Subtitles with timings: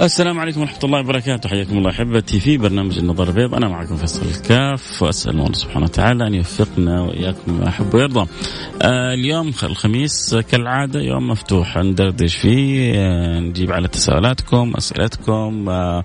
[0.00, 1.48] السلام عليكم ورحمة الله وبركاته.
[1.48, 3.54] حياكم الله أحبتي في برنامج النظر البيض.
[3.54, 8.26] أنا معكم فيصل الكاف وأسأل الله سبحانه وتعالى أن يوفقنا وإياكم ما يحب ويرضى.
[8.82, 11.78] آه اليوم الخميس كالعادة يوم مفتوح.
[11.78, 16.04] ندردش فيه آه نجيب على تساؤلاتكم أسئلتكم آه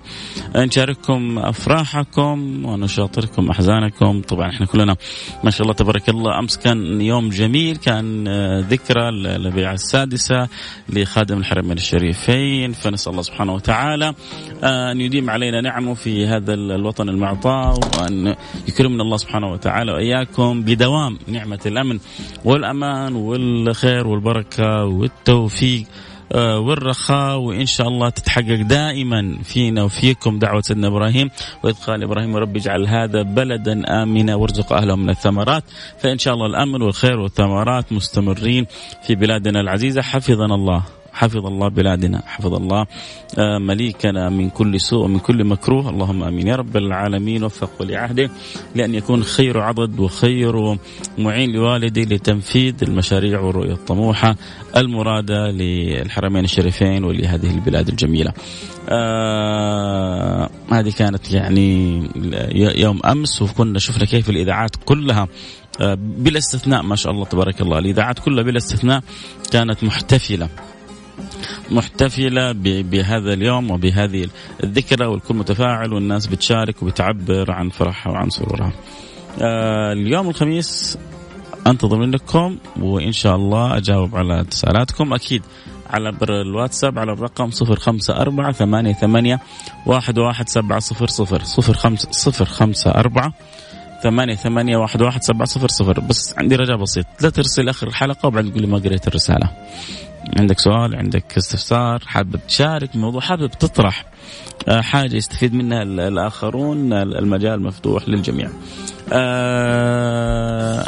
[0.56, 4.22] نشارككم أفراحكم ونشاطركم أحزانكم.
[4.22, 4.96] طبعا إحنا كلنا
[5.44, 7.76] ما شاء الله تبارك الله أمس كان يوم جميل.
[7.76, 10.48] كان آه ذكرى البيعة السادسة
[10.88, 12.72] لخادم الحرمين الشريفين.
[12.72, 14.14] فنسأل الله سبحانه وتعالى تعالى
[14.62, 18.34] أن يديم علينا نعمه في هذا الوطن المعطاء وأن
[18.68, 21.98] يكرمنا الله سبحانه وتعالى وإياكم بدوام نعمة الأمن
[22.44, 25.84] والأمان والخير والبركة والتوفيق
[26.34, 31.30] والرخاء وإن شاء الله تتحقق دائما فينا وفيكم دعوة سيدنا إبراهيم
[31.62, 32.36] وإذ قال إبراهيم.
[32.36, 35.64] رب اجعل هذا بلدا آمنا وارزق أهله من الثمرات.
[35.98, 38.66] فإن شاء الله الأمن والخير والثمرات مستمرين
[39.06, 40.02] في بلادنا العزيزة.
[40.02, 40.95] حفظنا الله.
[41.16, 42.22] حفظ الله بلادنا.
[42.26, 42.86] حفظ الله.
[43.58, 45.90] مليكنا من كل سوء ومن كل مكروه.
[45.90, 46.46] اللهم آمين.
[46.46, 47.44] يا رب العالمين.
[47.44, 48.30] وفق عهده
[48.74, 50.78] لأن يكون خير عضد وخير
[51.18, 54.36] معين لوالدي لتنفيذ المشاريع والرؤية الطموحة
[54.76, 58.32] المرادة للحرمين الشريفين ولهذه البلاد الجميلة.
[58.88, 62.02] آه هذه كانت يعني
[62.54, 65.28] يوم أمس وكنا شفنا كيف الإذاعات كلها
[65.96, 69.02] بلا استثناء ما شاء الله تبارك الله الإذاعات كلها بلا استثناء
[69.52, 70.48] كانت محتفلة.
[71.70, 74.28] محتفلة بهذا اليوم وبهذه
[74.64, 78.72] الذكرى والكل متفاعل والناس بتشارك وبتعبر عن فرحها وعن سرورها.
[79.42, 80.98] آه اليوم الخميس
[81.66, 85.42] أنتظر منكم وإن شاء الله أجاوب على تساؤلاتكم أكيد
[85.90, 89.40] على بر الواتساب على الرقم صفر خمسة أربعة ثمانية ثمانية
[89.86, 93.32] واحد واحد سبعة صفر صفر صفر خمسة صفر خمسة أربعة
[94.02, 96.00] ثمانية ثمانية واحد واحد سبعة صفر صفر.
[96.00, 99.50] بس عندي رجاء بسيط لا ترسل آخر الحلقة وبعدين تقول لي ما قريت الرسالة.
[100.36, 104.04] عندك سؤال عندك استفسار حابب تشارك موضوع حابب تطرح
[104.68, 108.50] حاجة يستفيد منها الآخرون المجال مفتوح للجميع.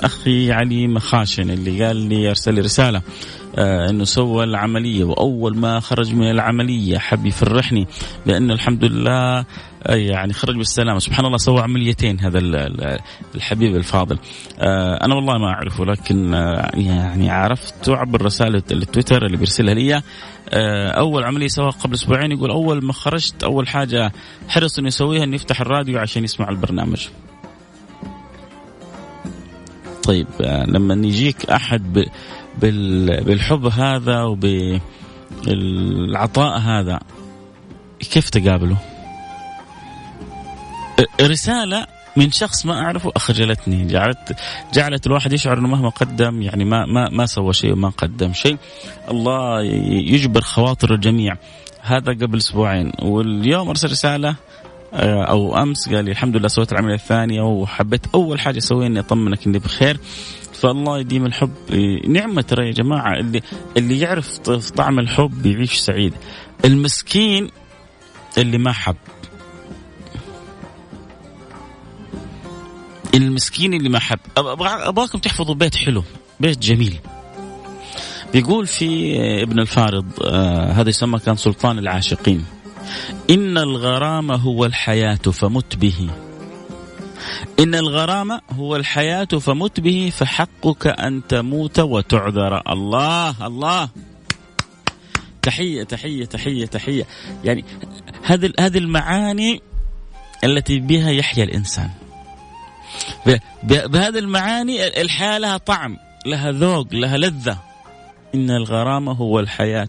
[0.04, 3.02] أخي علي مخاشن اللي قال لي أرسل رسالة.
[3.58, 6.98] إنه سوى العملية وأول ما خرج من العملية.
[6.98, 7.86] حب يفرحني
[8.26, 9.44] بانه الحمد لله
[9.86, 10.98] يعني خرج بالسلامة.
[10.98, 12.38] سبحان الله سوى عمليتين هذا
[13.34, 14.18] الحبيب الفاضل.
[15.02, 16.32] أنا والله ما أعرفه لكن
[16.74, 20.02] يعني عرفت عبر رسالة التويتر اللي بيرسلها لي
[20.98, 24.12] أول عملية سواها قبل أسبوعين يقول أول ما خرجت أول حاجة
[24.48, 27.08] حرص انه يسويها انه يفتح الراديو عشان يسمع البرنامج.
[30.02, 30.26] طيب
[30.66, 32.04] لما يجيك أحد
[32.60, 34.22] بالحب هذا
[35.42, 37.00] وبالعطاء هذا.
[38.00, 38.76] كيف تقابله؟
[41.20, 41.86] رسالة
[42.16, 43.86] من شخص ما أعرفه أخجلتني.
[43.86, 44.36] جعلت
[44.74, 48.56] جعلت الواحد يشعر أنه مهما قدم يعني ما ما ما سوى شيء وما قدم شيء.
[49.10, 51.36] الله يجبر خواطر الجميع.
[51.80, 52.92] هذا قبل أسبوعين.
[53.02, 54.36] واليوم أرسل رسالة
[54.94, 59.46] أو أمس قال لي الحمد لله سويت العملية الثانية وحبيت أول حاجة أسويها إني أطمنك
[59.46, 60.00] إني بخير.
[60.60, 61.52] فالله يديم الحب.
[62.08, 63.42] نعمة ترى يا جماعة اللي
[63.76, 64.38] اللي يعرف
[64.76, 66.14] طعم الحب يعيش سعيد.
[66.64, 67.50] المسكين
[68.38, 68.96] اللي ما حب.
[73.14, 74.18] المسكين اللي ما حب.
[74.36, 76.04] أبغاكم تحفظوا بيت حلو
[76.40, 76.98] بيت جميل.
[78.32, 82.44] بيقول في ابن الفارض آه هذا يسمى كان سلطان العاشقين.
[83.30, 86.10] إن الغرام هو الحياة فمت به.
[87.60, 92.72] إن الغرام هو الحياة فمت به فحقك أن تموت وتعذر.
[92.72, 93.88] الله الله.
[95.42, 97.06] تحية تحية تحية تحية.
[97.44, 97.64] يعني
[98.22, 99.62] هذه هذه المعاني
[100.44, 101.90] التي بها يحيا الإنسان.
[103.62, 107.58] بهذه المعاني الحياة لها طعم لها ذوق لها لذة.
[108.34, 109.88] إن الغرام هو الحياة.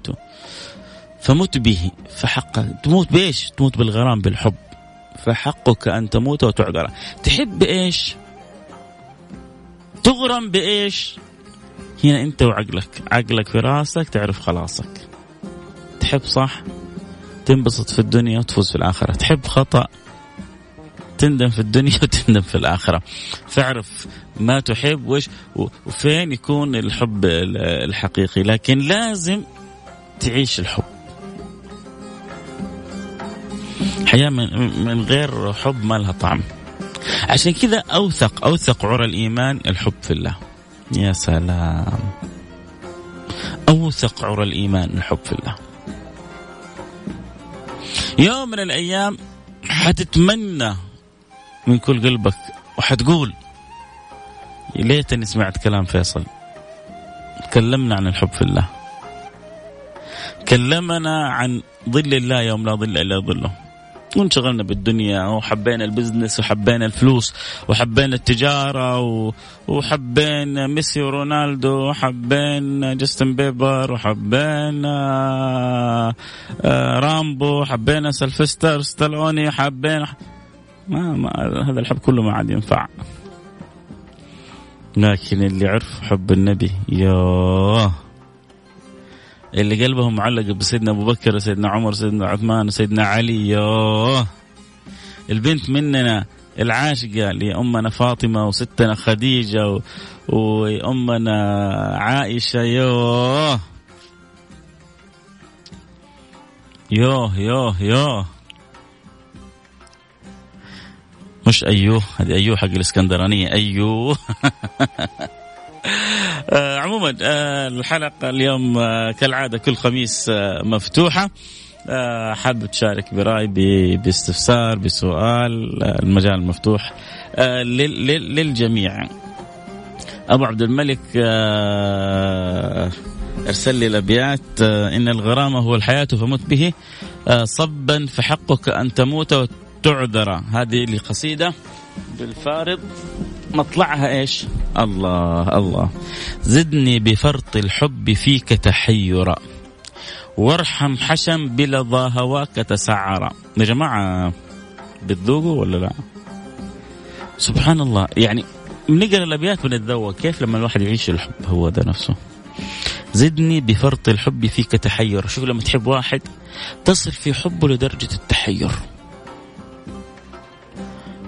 [1.22, 2.82] فمت به فحق.
[2.82, 4.54] تموت بإيش؟ تموت بالغرام بالحب.
[5.26, 6.88] فحقك أن تموت وتعذر.
[7.24, 8.16] تحب بإيش؟
[10.04, 11.16] تغرم بإيش؟
[12.04, 13.04] هنا أنت وعقلك.
[13.12, 15.08] عقلك في راسك تعرف خلاصك.
[16.00, 16.62] تحب صح؟
[17.46, 19.12] تنبسط في الدنيا وتفوز في الآخرة.
[19.12, 19.88] تحب خطأ؟
[21.18, 23.02] تندم في الدنيا وتندم في الآخرة.
[23.48, 24.08] فاعرف
[24.40, 25.30] ما تحب وش
[25.86, 28.44] وفين يكون الحب الحقيقي.
[28.44, 29.44] لكن لازم
[30.20, 30.99] تعيش الحب.
[34.08, 36.42] حياة من, من غير حب ما لها طعم.
[37.30, 40.36] عشان كذا أوثق أوثق عرى الإيمان الحب في الله.
[40.98, 42.00] يا سلام.
[43.70, 45.56] أوثق عرى الإيمان الحب في الله.
[48.20, 49.18] يوم من الأيام
[49.64, 50.76] حتتمنى
[51.68, 52.36] من كل قلبك
[52.78, 53.34] وحتقول
[54.76, 56.24] ليتني سمعت كلام فيصل.
[57.52, 58.66] تكلمنا عن الحب في الله.
[60.48, 63.69] كلمنا عن ظل الله يوم لا ظل إلا ظله.
[64.18, 67.34] وانشغلنا بالدنيا وحبينا ال business وحبينا الفلوس
[67.68, 69.00] وحبينا التجارة
[69.68, 74.94] وحبينا ميسي ورونالدو وحبينا جاستن بيبر وحبينا
[76.62, 80.08] آه، رامبو حبينا سلفستر ستالوني حبينا
[80.88, 81.30] ما, ما
[81.70, 82.88] هذا الحب كله ما عاد ينفع.
[84.98, 87.92] لكن اللي عرف حب النبي ياه
[89.54, 93.50] اللي قلبهم معلق بسيدنا أبو بكر سيدنا عمر سيدنا عثمان سيدنا علي.
[93.50, 94.28] ياه.
[95.30, 96.26] البنت مننا
[96.60, 99.80] العاشقة لأمنا فاطمة وستنا خديجة
[100.28, 101.38] وأمنا
[101.98, 102.62] عائشة.
[102.62, 103.60] يوه
[106.92, 108.26] يوه يوه يوه
[111.48, 113.52] مش أيوه هذه أيوه حق الإسكندرانية.
[113.52, 114.18] أيوه.
[116.54, 121.30] عموما آه الحلقة اليوم آه كالعادة كل خميس آه مفتوحة.
[121.90, 123.48] آه حابب تشارك برأي
[123.98, 126.94] باستفسار بسؤال آه المجال مفتوح
[127.36, 129.08] آه للجميع.
[130.30, 132.92] أبو عبد الملك آه
[133.48, 136.74] ارسل لي الأبيات آه إن الغرامة هو الحياة فمت به.
[137.28, 140.32] آه صبا فحقك أن تموت وتعذر.
[140.54, 141.54] هذه لقصيدة
[142.20, 142.80] بالفارض.
[143.54, 144.46] مطلعها إيش؟
[144.78, 145.90] الله الله.
[146.44, 149.36] زدني بفرط الحب فيك تحيرا.
[150.38, 153.30] وارحم حشم بلظى هواك تسعرا.
[153.58, 154.34] يا جماعة
[155.04, 155.92] بتذوقوا ولا لا؟
[157.38, 158.08] سبحان الله.
[158.18, 158.46] يعني
[158.90, 162.16] بنقرأ الأبيات بنتذوق كيف لما الواحد يعيش الحب هو ده نفسه؟
[163.14, 165.28] زدني بفرط الحب فيك تحير.
[165.28, 166.22] شوف لما تحب واحد
[166.86, 168.72] تصل في حبه لدرجة التحير.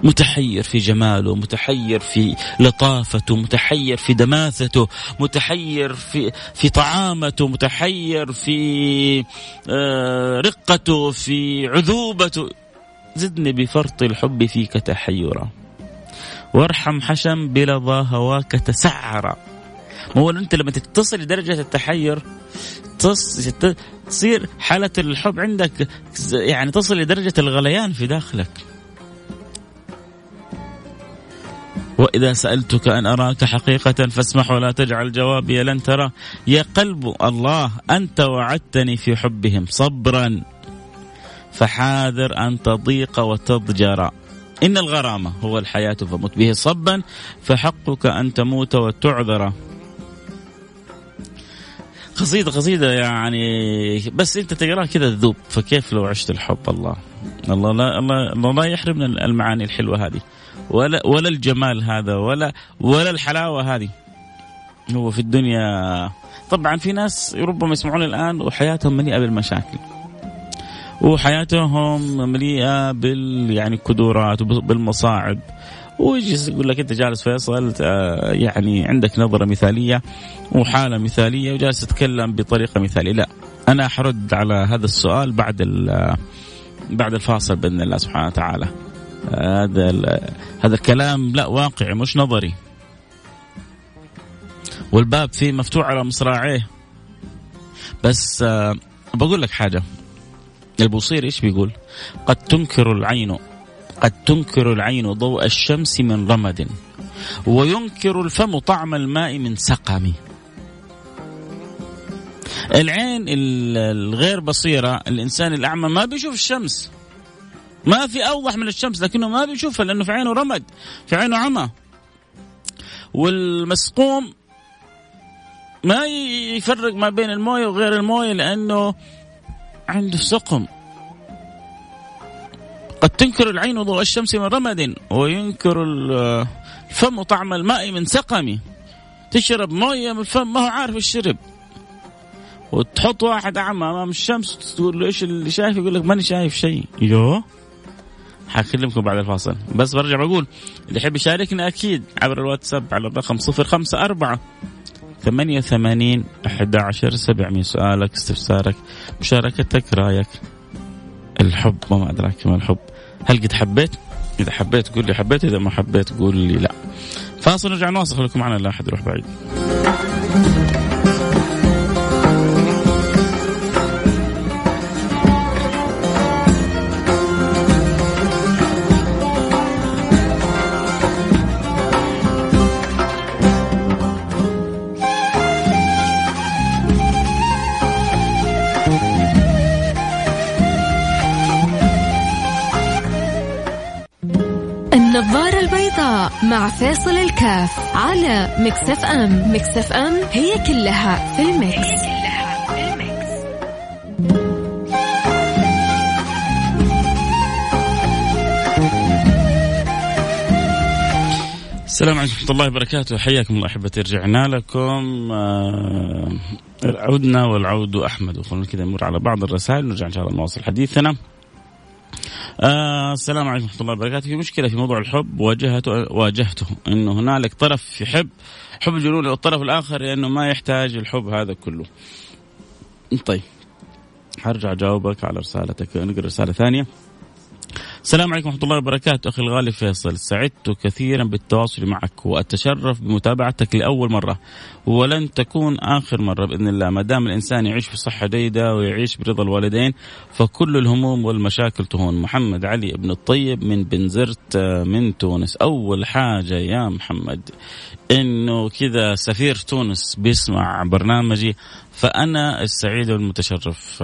[0.02, 4.88] متحير في جماله متحير في لطافته متحير في دماثته
[5.20, 9.24] متحير في في طعامته متحير في
[9.70, 12.48] آه، رقته في عذوبته.
[13.16, 15.48] زدني بفرط الحب فيك تحيرا.
[16.54, 19.36] وارحم حشم بلظى هواك تسعرا.
[20.16, 22.22] هو أنت لما تصل لدرجه التحير
[24.06, 25.88] تصير حالة الحب عندك
[26.32, 28.71] يعني تصل لدرجة الغليان في داخلك.
[32.02, 36.10] وإذا سألتك أن أراك حقيقة فاسمح ولا تجعل جوابي لن ترى.
[36.46, 40.42] يا قلب الله أنت وعدتني في حبهم صبرا.
[41.52, 44.10] فحاذر أن تضيق وتضجر.
[44.62, 47.02] إن الغرامة هو الحياة فمت به صبا
[47.42, 49.52] فحقك أن تموت وتعذر.
[52.16, 56.96] قصيدة قصيدة يعني بس أنت تقراها كذا تذوب فكيف لو عشت الحب؟ الله
[57.48, 60.20] الله لا الله, الله لا يحرمنا المعاني الحلوة هذه.
[60.72, 63.88] ولا ولا الجمال هذا ولا ولا الحلاوة هذه.
[64.94, 66.10] هو في الدنيا.
[66.50, 69.78] طبعا في ناس ربما يسمعون الآن وحياتهم مليئة بالمشاكل.
[71.00, 75.38] وحياتهم مليئة بال يعني كدورات وبالمصاعب
[75.98, 80.02] ويجي يقول لك أنت جالس فيصل آه، يعني عندك نظرة مثالية
[80.52, 83.12] وحالة مثالية وجالس تتكلم بطريقة مثالية.
[83.12, 83.28] لا
[83.68, 85.62] أنا حرد على هذا السؤال بعد
[86.90, 88.68] بعد الفاصل بإذن الله سبحانه وتعالى.
[89.30, 89.90] هذا
[90.60, 92.54] هذا الكلام لا واقعي مش نظري.
[94.92, 96.68] والباب فيه مفتوح على مصراعيه.
[98.04, 98.74] بس آه
[99.14, 99.82] بقول لك حاجة.
[100.80, 101.70] البوصير إيش بيقول؟
[102.26, 103.38] قد تنكر العين
[104.00, 106.68] قد تنكر العين ضوء الشمس من رمد
[107.46, 110.12] وينكر الفم طعم الماء من سقم.
[112.74, 116.90] العين الغير بصيرة الإنسان الأعمى ما بيشوف الشمس.
[117.84, 120.62] ما في أوضح من الشمس لكنه ما بيشوفها لأنه في عينه رمد
[121.06, 121.68] في عينه عمى.
[123.14, 124.32] والمسقوم
[125.84, 126.06] ما
[126.56, 128.94] يفرق ما بين الموية وغير الموية لأنه
[129.88, 130.66] عنده سقم.
[133.00, 138.58] قد تنكر العين ضوء الشمس من رمد وينكر الفم طعم الماء من سقم.
[139.30, 141.36] تشرب موية من الفم ما هو عارف الشرب.
[142.72, 146.84] وتحط واحد أعمى أمام الشمس تقول له إيش اللي شايف يقول لك ماني شايف شيء.
[147.00, 147.44] يوه.
[148.52, 149.56] حكلمكم بعد الفاصل.
[149.74, 150.46] بس برجع بقول
[150.88, 154.38] اللي يحب يشاركنا أكيد عبر الواتساب على الرقم 054
[155.24, 158.76] 88 11 700 سؤالك استفسارك
[159.20, 160.28] مشاركتك رأيك.
[161.40, 162.78] الحب وما أدراك ما الحب.
[163.24, 163.90] هل قد حبيت؟
[164.40, 166.72] إذا حبيت قول لي حبيت إذا ما حبيت قول لي لا.
[167.40, 168.16] فاصل نرجع نواصل.
[168.16, 169.24] خليكم معنا لا أحد يروح بعيد.
[196.52, 199.52] مع فاصل الكاف على Mix FM.
[199.54, 203.32] Mix FM هي كلها في ال Mix, هي كلها في ال Mix.
[211.84, 213.18] السلام عليكم ورحمة الله وبركاته.
[213.18, 214.00] حياكم الله أحبتي.
[214.00, 216.32] رجعنا لكم آه
[216.84, 218.38] عدنا والعود أحمد.
[218.38, 219.84] وخلونا كذا نمر على بعض الرسائل.
[219.84, 221.16] ونرجع إن شاء الله نواصل حديثنا.
[222.60, 227.54] آه السلام عليكم ورحمة الله وبركاته في مشكلة في موضوع الحب واجهته واجهته إنه هنالك
[227.54, 228.28] طرف يحب
[228.80, 231.84] حب الجنون والطرف الآخر لأنه ما يحتاج الحب هذا كله.
[233.26, 233.42] طيب
[234.38, 236.86] حرجع اجاوبك على رسالتك نقرأ رسالة ثانية.
[238.02, 240.18] السلام عليكم ورحمة الله وبركاته أخي الغالي فيصل.
[240.18, 244.38] سعدت كثيرا بالتواصل معك وأتشرف بمتابعتك لأول مرة
[244.86, 246.90] ولن تكون آخر مرة بإذن الله.
[246.90, 249.92] ما دام الإنسان يعيش في صحة جيدة ويعيش برضا الوالدين
[250.32, 252.22] فكل الهموم والمشاكل تهون.
[252.22, 255.56] محمد علي بن الطيب من بنزرت من تونس.
[255.56, 257.50] أول حاجة يا محمد
[258.10, 261.56] إنه كذا سفير تونس بيسمع برنامجي
[261.92, 264.02] فأنا السعيد والمتشرف.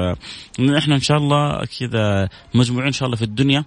[0.79, 3.65] إحنا إن شاء الله كذا مجموعين إن شاء الله في الدنيا.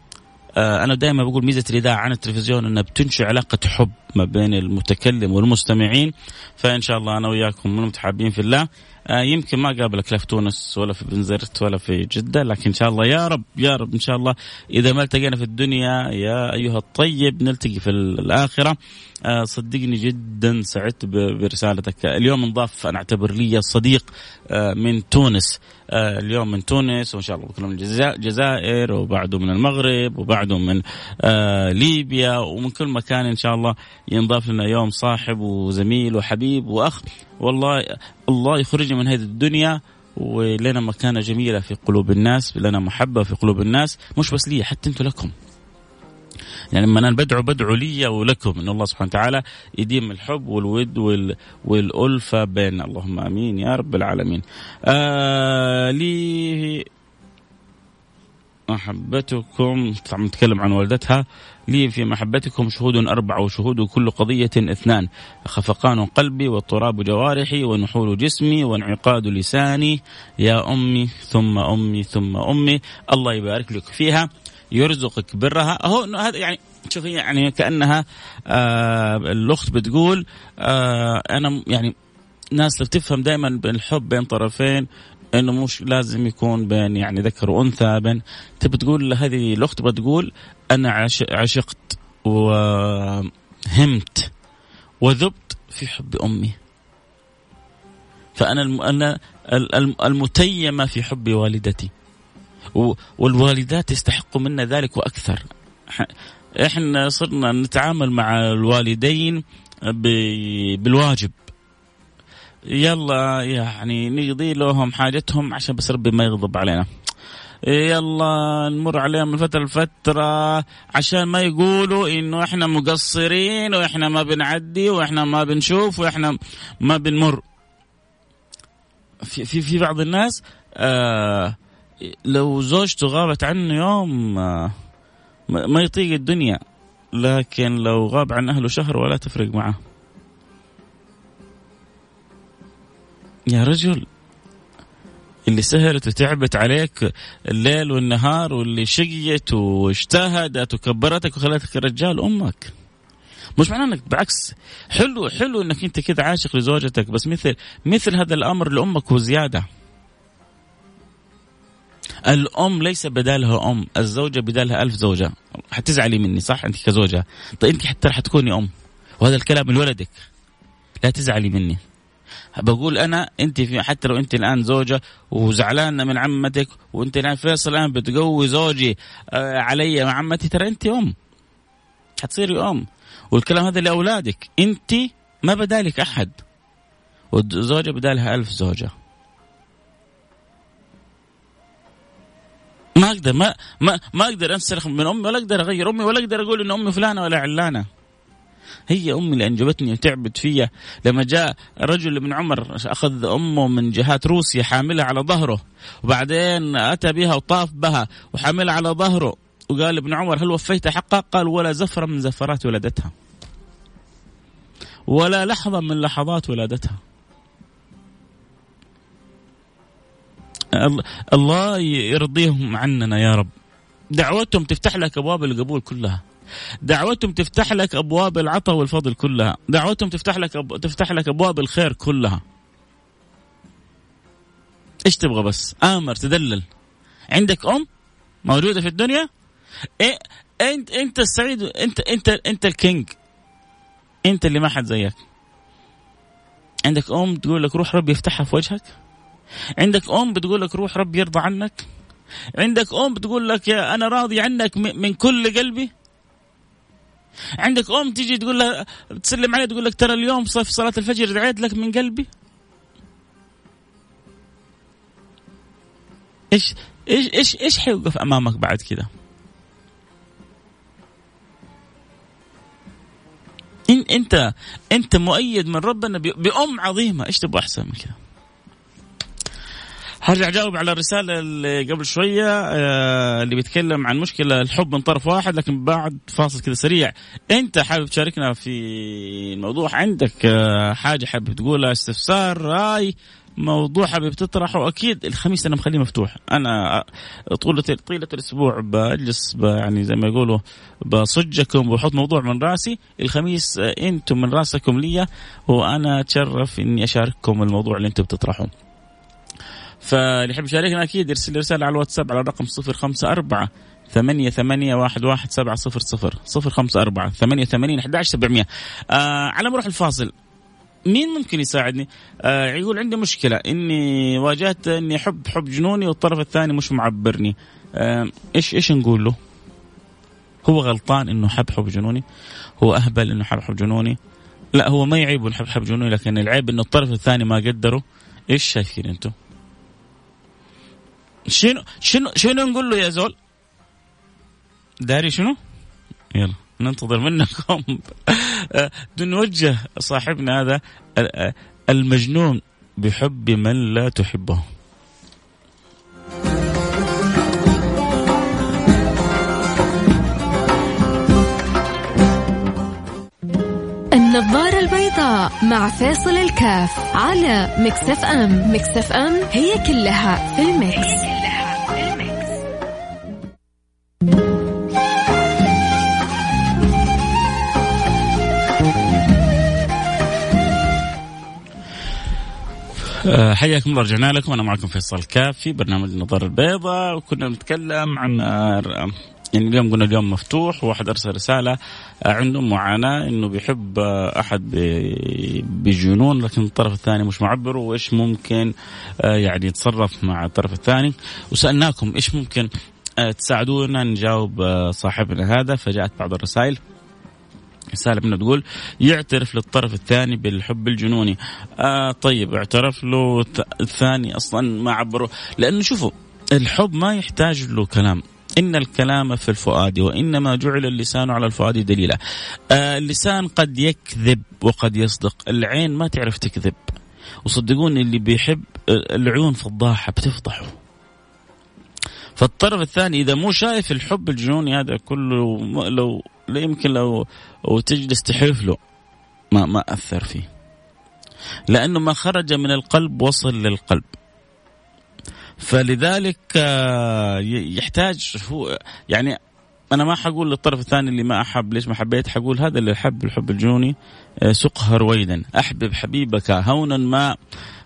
[0.58, 5.32] آه، أنا دائما بقول ميزة الإذاعة عن التلفزيون إنها بتنشئ علاقة حب ما بين المتكلم
[5.32, 6.13] والمستمعين.
[6.56, 8.68] فإن شاء الله أنا وياكم متحابين في الله.
[9.10, 12.89] يمكن ما قابلك لا في تونس ولا في بنزرت ولا في جدة لكن إن شاء
[12.89, 14.36] الله يا رب يا رب إن شاء الله
[14.70, 18.77] إذا ما التقينا في الدنيا يا أيها الطيب نلتقي في الآخرة.
[19.25, 22.05] آه، صدقني جدا سعدت برسالتك.
[22.05, 24.03] اليوم انضاف أنا أعتبر لي صديق
[24.51, 25.60] آه، من تونس.
[25.93, 30.81] اليوم من تونس وإن شاء الله بكره من الجزائر وبعده من المغرب وبعده من
[31.79, 33.75] ليبيا ومن كل مكان إن شاء الله
[34.12, 37.01] ينضاف لنا يوم صاحب وزميل وحبيب وأخ.
[37.41, 37.83] والله
[38.29, 39.81] الله يخرجنا من هذه الدنيا
[40.17, 44.89] ولنا مكانة جميلة في قلوب الناس لنا محبة في قلوب الناس مش بس لي حتى
[44.89, 45.29] أنتم لكم
[46.74, 49.43] يعني لما أنا بدعو بدعو لي ولكم إن الله سبحانه وتعالى
[49.77, 54.41] يديم الحب والود وال والألفة بين اللهم آمين يا رب العالمين.
[54.86, 56.86] آه لي
[58.74, 61.25] محبتكم طبعا نتكلم عن والدتها.
[61.68, 65.08] لي في محبتكم شهود أربعة وشهود كل قضية اثنان.
[65.46, 70.01] خفقان قلبي واضطراب جوارحي ونحول جسمي وانعقاد لساني.
[70.40, 72.82] يا أمي ثم أمي ثم أمي.
[73.13, 74.30] الله يبارك لك فيها
[74.72, 75.78] يرزقك برها.
[75.86, 76.60] هو هذا يعني
[76.90, 78.06] شوفي يعني كأنها
[78.48, 80.25] آه الأخت بتقول
[80.60, 81.96] آه أنا يعني
[82.51, 84.88] ناس بتفهم دائما بين الحب بين طرفين.
[85.36, 88.22] إنه مش لازم يكون بين يعني ذكر وأنثى بين
[88.60, 90.32] تبي تقول هذه الأخت بتقول
[90.72, 93.32] أنا عشقت وهمت
[95.02, 96.52] وذبت في حب أمي.
[98.34, 99.20] فأنا أنا
[100.06, 101.90] المتيمة في حب والدتي.
[103.18, 105.44] والوالدات يستحقوا منا ذلك وأكثر.
[106.66, 109.44] إحنا صرنا نتعامل مع الوالدين
[109.84, 111.32] بالواجب.
[112.65, 116.86] يلا يعني نقضي لهم حاجتهم عشان بس ربي ما يغضب علينا.
[117.68, 120.65] يلا نمر عليهم من فترة لفترة
[120.96, 126.38] عشان ما يقولوا إنه إحنا مقصرين وإحنا ما بنعدي وإحنا ما بنشوف وإحنا
[126.80, 127.41] ما بنمر.
[129.24, 131.56] في في, في بعض الناس آه
[132.25, 134.72] لو زوجته غابت عنه يوم آه
[135.50, 136.60] ما يطيق الدنيا
[137.13, 139.90] لكن لو غاب عن أهله شهر ولا تفرق معه.
[143.51, 144.05] يا رجل
[145.48, 147.13] اللي سهرت وتعبت عليك
[147.48, 152.74] الليل والنهار واللي شقيت واجتهدت وكبرتك وخلتك رجال أمك.
[153.60, 154.53] مش معناه إنك بالعكس
[154.89, 157.55] حلو حلو إنك أنت كذا عاشق لزوجتك بس مثل
[157.86, 159.63] مثل هذا الأمر لأمك وزياده
[162.27, 165.31] الأم ليس بدالها أم الزوجة بدالها ألف زوجة.
[165.72, 167.25] حتزعلي مني صح؟ أنت كزوجة.
[167.60, 168.70] طيب أنت حتى حتكوني أم.
[169.20, 170.10] وهذا الكلام من ولدك.
[171.03, 171.77] لا تزعلي مني.
[172.58, 177.76] بقول أنا أنت في حتى لو أنت الآن زوجة وزعلانة من عمتك وأنت الآن فيصل
[177.76, 178.98] الآن بتقوي زوجي
[179.30, 181.14] آه، علي مع عمتي ترى أنت أم.
[182.22, 182.86] حتصيري أم.
[183.32, 184.50] والكلام هذا لأولادك.
[184.60, 184.94] أنت
[185.44, 186.32] ما بدالك أحد.
[187.32, 188.90] والزوجة بدالها ألف زوجة.
[192.96, 196.42] ما أقدر ما ما ما أقدر انسلخ من أمي ولا أقدر أغير أمي ولا أقدر
[196.42, 197.86] أقول إن أمي فلانة ولا علانة.
[198.88, 200.70] هي أمي اللي انجبتني وتعبت فيا
[201.06, 205.62] لما جاء رجل من عمر أخذ أمه من جهات روسيا حاملها على ظهره
[206.04, 209.36] وبعدين أتى بها وطاف بها وحاملها على ظهره.
[209.70, 213.12] وقال ابن عمر هل وفيت حقها؟ قال ولا زفرة من زفرات ولدتها.
[215.08, 216.98] ولا لحظة من لحظات ولادتها
[221.34, 223.48] الله يرضيهم عننا يا رب.
[224.12, 226.22] دعوتهم تفتح لك أبواب القبول كلها.
[226.81, 229.58] دعوتهم تفتح لك أبواب العطاء والفضل كلها.
[229.70, 230.77] دعوتهم تفتح لك أب...
[230.77, 232.41] تفتح لك أبواب الخير كلها.
[235.05, 236.63] إيش تبغى بس؟ آمر تدلل
[237.29, 237.88] عندك أم
[238.46, 239.29] موجودة في الدنيا؟
[240.01, 240.20] إيه
[240.62, 243.10] أنت أنت السعيد أنت أنت أنت الكينج.
[244.25, 245.13] أنت اللي ما حد زيك.
[246.86, 248.84] عندك أم تقول لك روح ربي يفتحها في وجهك؟
[249.77, 251.86] عندك أم بتقول لك روح ربي يرضى عنك؟
[252.58, 255.91] عندك أم بتقول لك يا أنا راضي عنك من كل قلبي؟
[257.60, 258.86] عندك أم تيجي تقول لها
[259.24, 262.28] تسلم عليها تقول لك ترى اليوم في صلاة الفجر دعيت لك من قلبي
[266.54, 266.76] إيش
[267.10, 269.08] إيش إيش إيش حيوقف أمامك بعد كذا؟
[274.12, 274.54] انت
[274.92, 278.14] أنت مؤيد من ربنا بأم عظيمة إيش تبغى أحسن من كذا؟
[280.24, 285.28] هرجع اجاوب على الرسالة اللي قبل شوية آه، اللي بيتكلم عن مشكلة الحب من طرف
[285.28, 287.12] واحد لكن بعد فاصل كذا سريع.
[287.51, 288.70] أنت حابب تشاركنا في
[289.54, 293.16] الموضوع؟ عندك آه، حاجة حابب تقولها؟ استفسار رأي
[293.58, 296.38] موضوع حابب تطرحه؟ أكيد الخميس أنا مخليه مفتوح.
[296.51, 297.04] أنا
[297.62, 300.60] طولة طيلة الأسبوع بجلس يعني زي ما يقولوا
[301.06, 303.00] بصجكم وبحط موضوع من رأسي.
[303.20, 305.28] الخميس آه، أنتم من رأسكم لي
[305.68, 308.70] وأنا أتشرف إني أشارككم الموضوع اللي أنتم بتطرحوه.
[310.01, 313.67] فاللي يحب يشاركنا أكيد يرسل رسالة على الواتساب على الرقم 054
[314.12, 318.67] ثمانية ثمانية واحد واحد سبعة صفر صفر صفر خمسة أربعة ثمانية ثمانين أحد عشر سبعمية
[319.12, 320.32] آه على ما أروح الفاصل
[321.06, 322.08] مين ممكن يساعدني؟
[322.41, 327.56] آه يقول عندي مشكلة إني واجهت إني أحب حب جنوني والطرف الثاني مش معبرني
[327.95, 329.36] آه إيش إيش نقول له؟
[330.69, 332.23] هو غلطان إنه حب حب جنوني؟
[332.84, 334.17] هو أهبل إنه حب حب جنوني؟
[334.73, 338.04] لا هو ما يعيب إنه حب حب جنوني لكن العيب إنه الطرف الثاني ما قدره
[338.49, 339.32] إيش شايفين أنتم؟
[341.47, 343.36] شنو شنو شنو نقول له يا زول؟
[345.01, 345.56] داري شنو؟
[346.36, 347.84] يلا ننتظر منكم
[349.19, 350.82] نوجه صاحبنا هذا
[351.89, 352.62] المجنون
[352.97, 354.63] بحب من لا تحبه
[364.13, 371.20] النظارة البيضاء مع فاصل الكاف على Mix FM Mix FM هي كلها في ال Mix.
[383.53, 384.53] حياكم الله رجعنا لكم.
[384.53, 388.81] أنا معكم فيصل كاف في برنامج النظاره البيضاء وكنا نتكلم عن آه،
[389.53, 394.69] يعني اليوم قلنا اليوم مفتوح وواحد أرسل رسالة آه، عنده معاناة إنه بيحب أحد
[395.63, 398.73] بجنون لكن الطرف الثاني مش معبر وإيش ممكن
[399.23, 401.13] يعني يتصرف مع الطرف الثاني.
[401.51, 402.69] وسألناكم إيش ممكن
[403.38, 405.75] تساعدونا نجاوب صاحبنا هذا.
[405.75, 406.77] فجاءت بعض الرسائل.
[407.91, 408.63] رسالة منه تقول
[408.99, 411.38] يعترف للطرف الثاني بالحب الجنوني.
[411.80, 413.45] آه طيب اعترف له
[413.82, 415.30] الثاني أصلا ما عبره.
[415.58, 416.12] لأنه شوفوا
[416.51, 418.23] الحب ما يحتاج له كلام.
[418.58, 422.17] إن الكلام في الفؤاد وإنما جعل اللسان على الفؤاد دليلا.
[422.71, 425.36] آه اللسان قد يكذب وقد يصدق.
[425.47, 426.73] العين ما تعرف تكذب.
[427.45, 430.81] وصدقوني اللي بيحب العيون فضاحة بتفضحه.
[432.36, 437.26] فالطرف الثاني إذا مو شايف الحب الجنوني هذا كله لو لا يمكن لو
[437.63, 438.78] وتجلس تحلف له
[439.52, 440.50] ما ما أثر فيه.
[441.67, 444.04] لأنه ما خرج من القلب وصل للقلب.
[445.58, 449.38] فلذلك آه، يحتاج هو يعني
[449.91, 453.24] أنا ما حقول للطرف الثاني اللي ما أحب ليش ما حبيت؟ حقول هذا اللي حب
[453.24, 453.96] الحب الجنوني
[454.39, 455.44] آه، سقها رويدا.
[455.60, 457.36] أحبب حبيبك هونا ما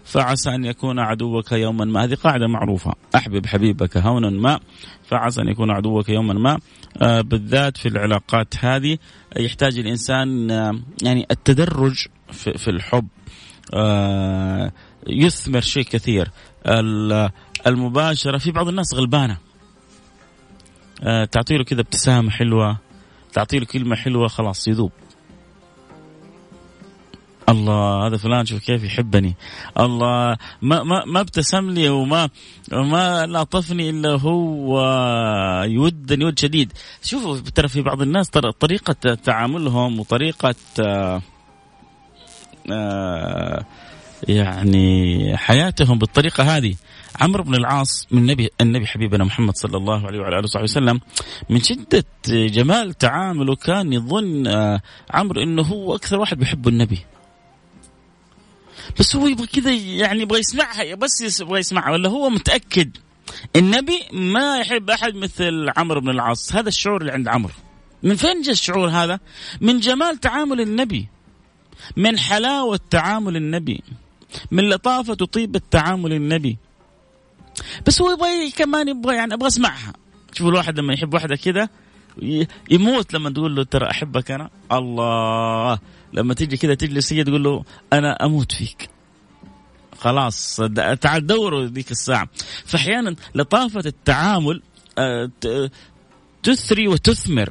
[0.06, 2.04] فعسى أن يكون عدوك يوما ما.
[2.04, 2.94] هذه قاعدة معروفة.
[3.16, 4.60] أحبب حبيبك هونا ما.
[5.04, 6.60] فعسى أن يكون عدوك يوما ما.
[7.02, 8.98] آه، بالذات في العلاقات هذه
[9.38, 13.08] يحتاج الإنسان آه، يعني التدرج في, الحب.
[13.74, 14.72] آه،
[15.08, 16.32] يثمر شيء كثير.
[17.68, 19.38] المباشرة في بعض الناس غلبانة.
[21.32, 22.78] تعطي له كذا ابتسامة حلوة
[23.34, 24.92] تعطي له كلمة حلوة خلاص يذوب.
[27.50, 29.36] الله هذا فلان شوف كيف يحبني.
[29.80, 32.30] الله ما ما ما ابتسم لي وما
[32.72, 34.80] ما لاطفني إلا هو.
[35.64, 36.74] يودني ود شديد.
[37.04, 41.22] شوفوا ترى في بعض الناس ترى طريقة تعاملهم وطريقة آه
[42.72, 43.66] آه
[44.28, 46.76] يعني حياتهم بالطريقة هذه.
[47.22, 51.02] عمرو بن العاص من النبي النبي حبيبنا محمد صلى الله عليه وعلى آله وصحبه وسلم
[51.50, 54.82] من شدة جمال تعامله كان يظن آه،
[55.12, 57.00] عمرو إنه هو أكثر واحد بيحب النبي.
[59.00, 61.92] بس هو يبغى كذا يعني يبغى يسمعها بس يبغى يسمعها.
[61.92, 62.98] ولا هو متأكد
[63.56, 67.54] النبي ما يحب أحد مثل عمرو بن العاص؟ هذا الشعور اللي عند عمرو.
[68.04, 69.20] من فين جاء الشعور هذا؟
[69.62, 71.08] من جمال تعامل النبي
[71.98, 73.82] من حلاوة تعامل النبي
[74.52, 76.58] من لطافة وطيبه تعامل النبي.
[77.88, 79.94] بس هو يبغى كمان يبغى يعني أبغى أسمعها.
[80.34, 81.70] شوف الواحد لما يحب واحدة كذا
[82.72, 84.50] يموت لما تقول له ترى أحبك أنا.
[84.72, 85.80] الله!
[86.16, 88.90] لما تيجي كذا تجلس هي تقول له أنا أموت فيك.
[90.00, 90.62] خلاص
[91.02, 92.28] تعال دوروا ذيك الساعة.
[92.66, 94.62] فأحيانا لطافة التعامل
[94.98, 95.32] آه،
[96.44, 97.50] تثري وتثمر.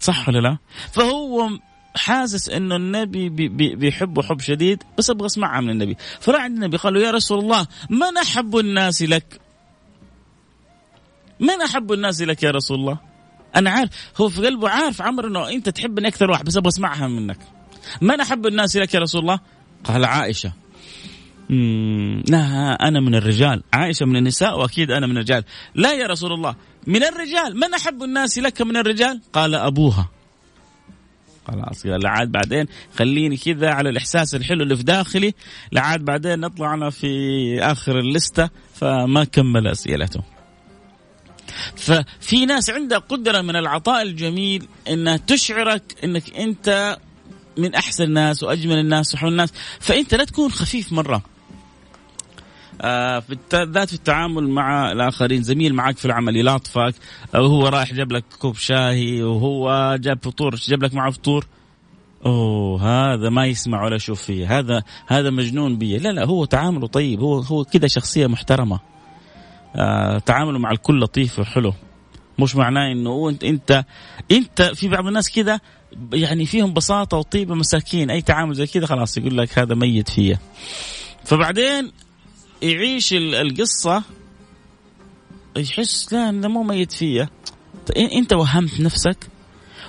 [0.00, 0.58] صح ولا لا؟
[0.92, 1.50] فهو
[1.96, 3.28] حاسس إنه النبي
[3.74, 5.96] بيحبه حب شديد بس أبغى أسمعها من النبي.
[6.20, 9.40] فراح عند النبي قال له يا رسول الله من أحب الناس لك؟
[11.40, 12.98] من أحب الناس لك يا رسول الله؟
[13.56, 13.90] أنا عارف.
[14.20, 17.38] هو في قلبه عارف عمر إنه أنت تحبني أكثر واحد بس أبغى أسمعها منك.
[18.00, 19.40] من أحب الناس لك يا رسول الله؟
[19.84, 20.52] قال عائشة.
[22.28, 23.62] لا أنا من الرجال.
[23.72, 25.44] عائشة من النساء وأكيد أنا من الرجال.
[25.74, 26.54] لا يا رسول الله
[26.86, 27.56] من الرجال.
[27.56, 30.08] من أحب الناس لك من الرجال؟ قال أبوها.
[31.48, 32.66] خلاص لعاد بعدين
[32.98, 35.34] خليني كذا على الإحساس الحلو اللي في داخلي.
[35.72, 37.08] لعاد بعدين نطلع أنا في
[37.62, 40.35] آخر اللستة فما كمل أسئلته.
[41.76, 46.98] ففي ناس عندها قدرة من العطاء الجميل إنها تشعرك إنك أنت
[47.56, 49.52] من أحسن الناس وأجمل الناس وحول الناس.
[49.80, 51.22] فأنت لا تكون خفيف مرة.
[52.80, 56.94] آه في ذات في التعامل مع الآخرين زميل معك في العمل يلاطفك
[57.34, 61.46] أو هو رايح جاب لك كوب شاهي وهو جاب فطور جاب لك معه فطور.
[62.26, 62.82] أوه
[63.14, 64.58] هذا ما يسمع ولا يشوف فيه.
[64.58, 65.98] هذا هذا مجنون بي.
[65.98, 67.20] لا لا هو تعامله طيب.
[67.20, 68.80] هو هو كذا شخصية محترمة.
[70.26, 71.72] تعامله مع الكل لطيف وحلو.
[72.38, 73.84] مش معناه إنه انت انت
[74.30, 75.60] أنت في بعض الناس كذا
[76.12, 78.10] يعني فيهم بساطة وطيبة مساكين.
[78.10, 80.38] أي تعامل زي كذا خلاص يقول لك هذا ميت فيا.
[81.24, 81.92] فبعدين
[82.62, 84.02] يعيش القصة
[85.56, 87.28] يحس لا أنا مو ميت فيا.
[87.96, 89.28] أنت وهمت نفسك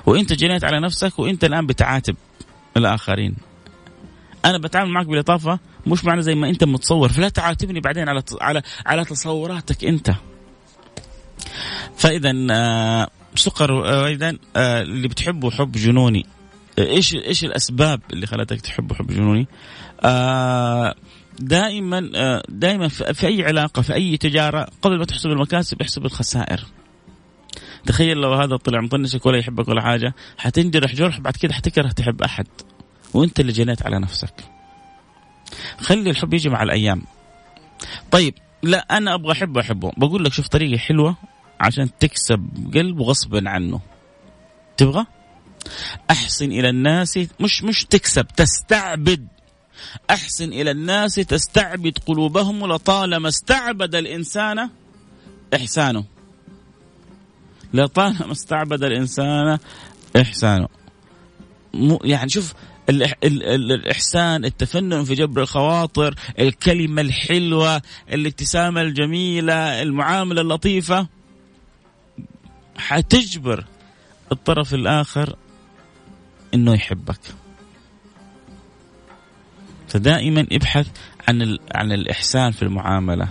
[0.05, 2.15] وأنت جنيت على نفسك وأنت الآن بتعاتب
[2.77, 3.35] الآخرين.
[4.45, 8.61] أنا بتعامل معك بلطافة مش معنى زي ما أنت متصور فلا تعاتبني بعدين على على
[8.85, 10.11] على تصوراتك أنت
[11.97, 16.25] فاذا آه سكر آه، أيضا آه اللي بتحبه حب جنوني
[16.79, 19.47] إيش إيش الأسباب اللي خلتك تحبه حب جنوني؟
[20.01, 20.95] آه
[21.39, 26.65] دائما آه دائما في أي علاقة في أي تجارة قبل ما تحسب المكاسب احسب الخسائر.
[27.85, 32.21] تخيل لو هذا طلع مطنشك ولا يحبك ولا حاجة حتنجرح جرح بعد كده حتكره تحب
[32.21, 32.47] أحد
[33.13, 34.33] وانت اللي جنيت على نفسك.
[35.77, 37.03] خلي الحب يجي مع الأيام.
[38.11, 39.91] طيب لا أنا أبغى أحبه أحبه.
[39.97, 41.15] بقول لك شوف طريقة حلوة
[41.59, 43.79] عشان تكسب قلبه غصبا عنه.
[44.77, 45.05] تبغى؟
[46.11, 49.27] أحسن إلى الناس مش مش تكسب تستعبد.
[50.09, 54.69] أحسن إلى الناس تستعبد قلوبهم لطالما استعبد الإنسان
[55.55, 56.05] إحسانه.
[57.73, 59.57] لطالما استعبد الإنسان
[60.21, 60.67] إحسانه.
[62.03, 62.53] يعني شوف
[62.89, 67.81] الإحسان التفنن في جبر الخواطر الكلمة الحلوة
[68.13, 71.07] الابتسامة الجميلة المعاملة اللطيفة
[72.77, 73.65] حتجبر
[74.31, 75.35] الطرف الآخر
[76.53, 77.19] أنه يحبك.
[79.87, 80.87] فدائما ابحث
[81.27, 83.27] عن عن الإحسان في المعاملة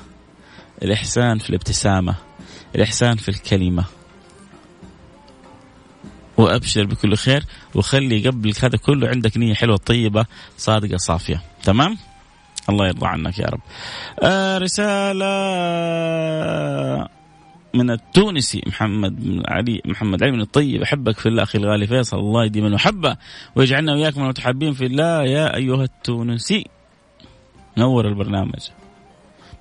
[0.83, 2.15] الإحسان في الابتسامة
[2.75, 3.85] الإحسان في الكلمة.
[6.37, 7.45] وأبشر بكل خير
[7.75, 11.43] وخلي قبل هذا كله عندك نية حلوة طيبة صادقة صافية.
[11.63, 11.97] تمام؟
[12.69, 13.61] الله يرضى عنك يا رب.
[14.23, 15.27] آه رسالة
[17.75, 20.83] من التونسي محمد بن علي محمد علي من الطيب.
[20.83, 22.19] أحبك في الله أخي الغالي فيصل.
[22.19, 23.17] الله يديم المحبة
[23.57, 25.23] ويجعلنا وياكم المتحبين في الله.
[25.23, 26.67] يا أيها التونسي
[27.79, 28.71] نور البرنامج.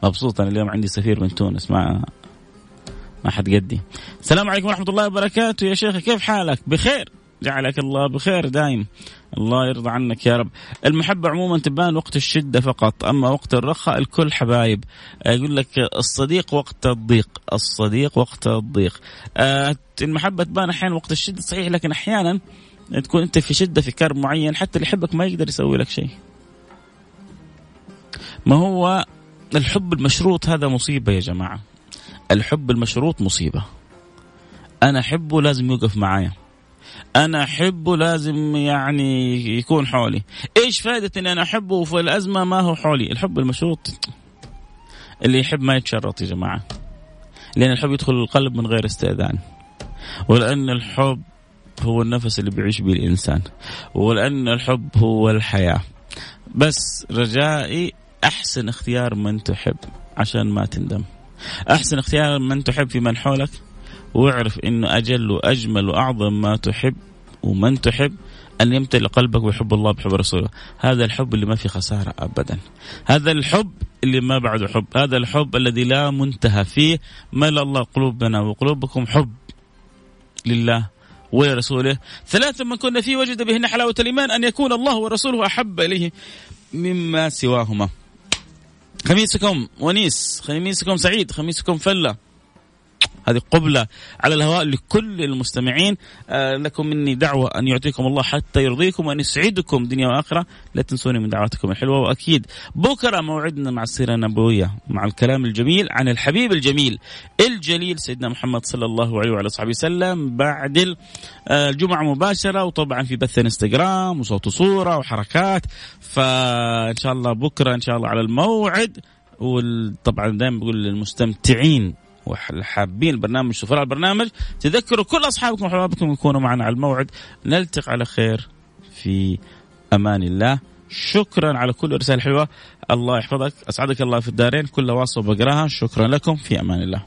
[0.03, 2.01] مبسوط أنا اليوم عندي سفير من تونس مع
[3.25, 3.81] ما حد قدي.
[4.21, 5.67] السلام عليكم ورحمة الله وبركاته.
[5.67, 7.09] يا شيخ كيف حالك؟ بخير.
[7.43, 8.87] جعلك الله بخير دايم.
[9.37, 10.49] الله يرضى عنك يا رب.
[10.85, 14.83] المحبة عموما تبان وقت الشدة فقط أما وقت الرخاء الكل حبايب.
[15.25, 19.01] يقول لك الصديق وقت الضيق الصديق وقت الضيق.
[19.37, 22.39] آه، المحبة تبان أحيانا وقت الشدة صحيح لكن أحيانا
[23.03, 26.09] تكون أنت في شدة في كرب معين حتى اللي يحبك ما يقدر يسوي لك شيء.
[28.45, 29.05] ما هو
[29.55, 31.59] الحب المشروط؟ هذا مصيبة يا جماعة.
[32.31, 33.63] الحب المشروط مصيبة.
[34.83, 36.31] أنا احبه لازم يوقف معايا.
[37.15, 40.21] أنا احبه لازم يعني يكون حولي.
[40.57, 44.11] إيش فائده إني أنا أحبه وفي الأزمة ما هو حولي؟ الحب المشروط
[45.25, 46.61] اللي يحب ما يتشرط يا جماعة.
[47.57, 49.37] لأن الحب يدخل القلب من غير استئذان.
[50.27, 51.21] ولأن الحب
[51.81, 53.41] هو النفس اللي بيعيش به الإنسان.
[53.93, 55.81] ولأن الحب هو الحياة.
[56.55, 59.77] بس رجائي أحسن اختيار من تحب
[60.17, 61.03] عشان ما تندم.
[61.71, 63.49] أحسن اختيار من تحب في من حولك
[64.13, 66.95] واعرف إنه أجل وأجمل وأعظم ما تحب
[67.43, 68.15] ومن تحب
[68.61, 70.49] أن يمتلئ قلبك ويحب الله بحب رسوله.
[70.77, 72.57] هذا الحب اللي ما في خسارة ابدا.
[73.05, 73.71] هذا الحب
[74.03, 74.85] اللي ما بعده حب.
[74.95, 76.99] هذا الحب الذي لا منتهى فيه
[77.33, 79.33] ملأ الله قلوبنا وقلوبكم حب
[80.45, 80.89] لله
[81.31, 81.97] ولرسوله.
[82.27, 86.11] ثلاثة من كنا فيه وجد بهن حلاوة الإيمان أن يكون الله ورسوله أحب إليه
[86.73, 87.89] مما سواهما.
[89.05, 92.15] خميسكم ونيس خميسكم سعيد خميسكم فلة.
[93.25, 93.87] هذه قبلة
[94.19, 95.97] على الهواء لكل المستمعين.
[96.29, 100.45] آه لكم مني دعوة أن يعطيكم الله حتى يرضيكم وأن يسعدكم دنيا وآخرة.
[100.75, 101.99] لا تنسوني من دعواتكم الحلوة.
[101.99, 106.99] وأكيد بكرة موعدنا مع السيرة النبوية مع الكلام الجميل عن الحبيب الجميل
[107.39, 110.37] الجليل سيدنا محمد صلى الله عليه وعلى صحبه وسلم.
[110.37, 110.95] بعد
[111.47, 115.61] آه، الجمعة مباشرة وطبعا في بث انستغرام وصوت وصورة وحركات.
[115.99, 118.99] فإن شاء الله بكرة إن شاء الله على الموعد.
[119.39, 124.27] وطبعا دائما بقول للمستمتعين وحابين البرنامج سفراء البرنامج
[124.59, 127.11] تذكروا كل أصحابكم وحبابكم يكونوا معنا على الموعد.
[127.45, 128.47] نلتقي على خير
[128.93, 129.37] في
[129.93, 130.59] أمان الله.
[130.89, 132.47] شكرا على كل رساله حلوة
[132.91, 133.53] الله يحفظك.
[133.69, 134.65] أسعدك الله في الدارين.
[134.65, 135.67] كل واصل بقراها.
[135.67, 136.35] شكرا لكم.
[136.35, 137.03] في أمان الله.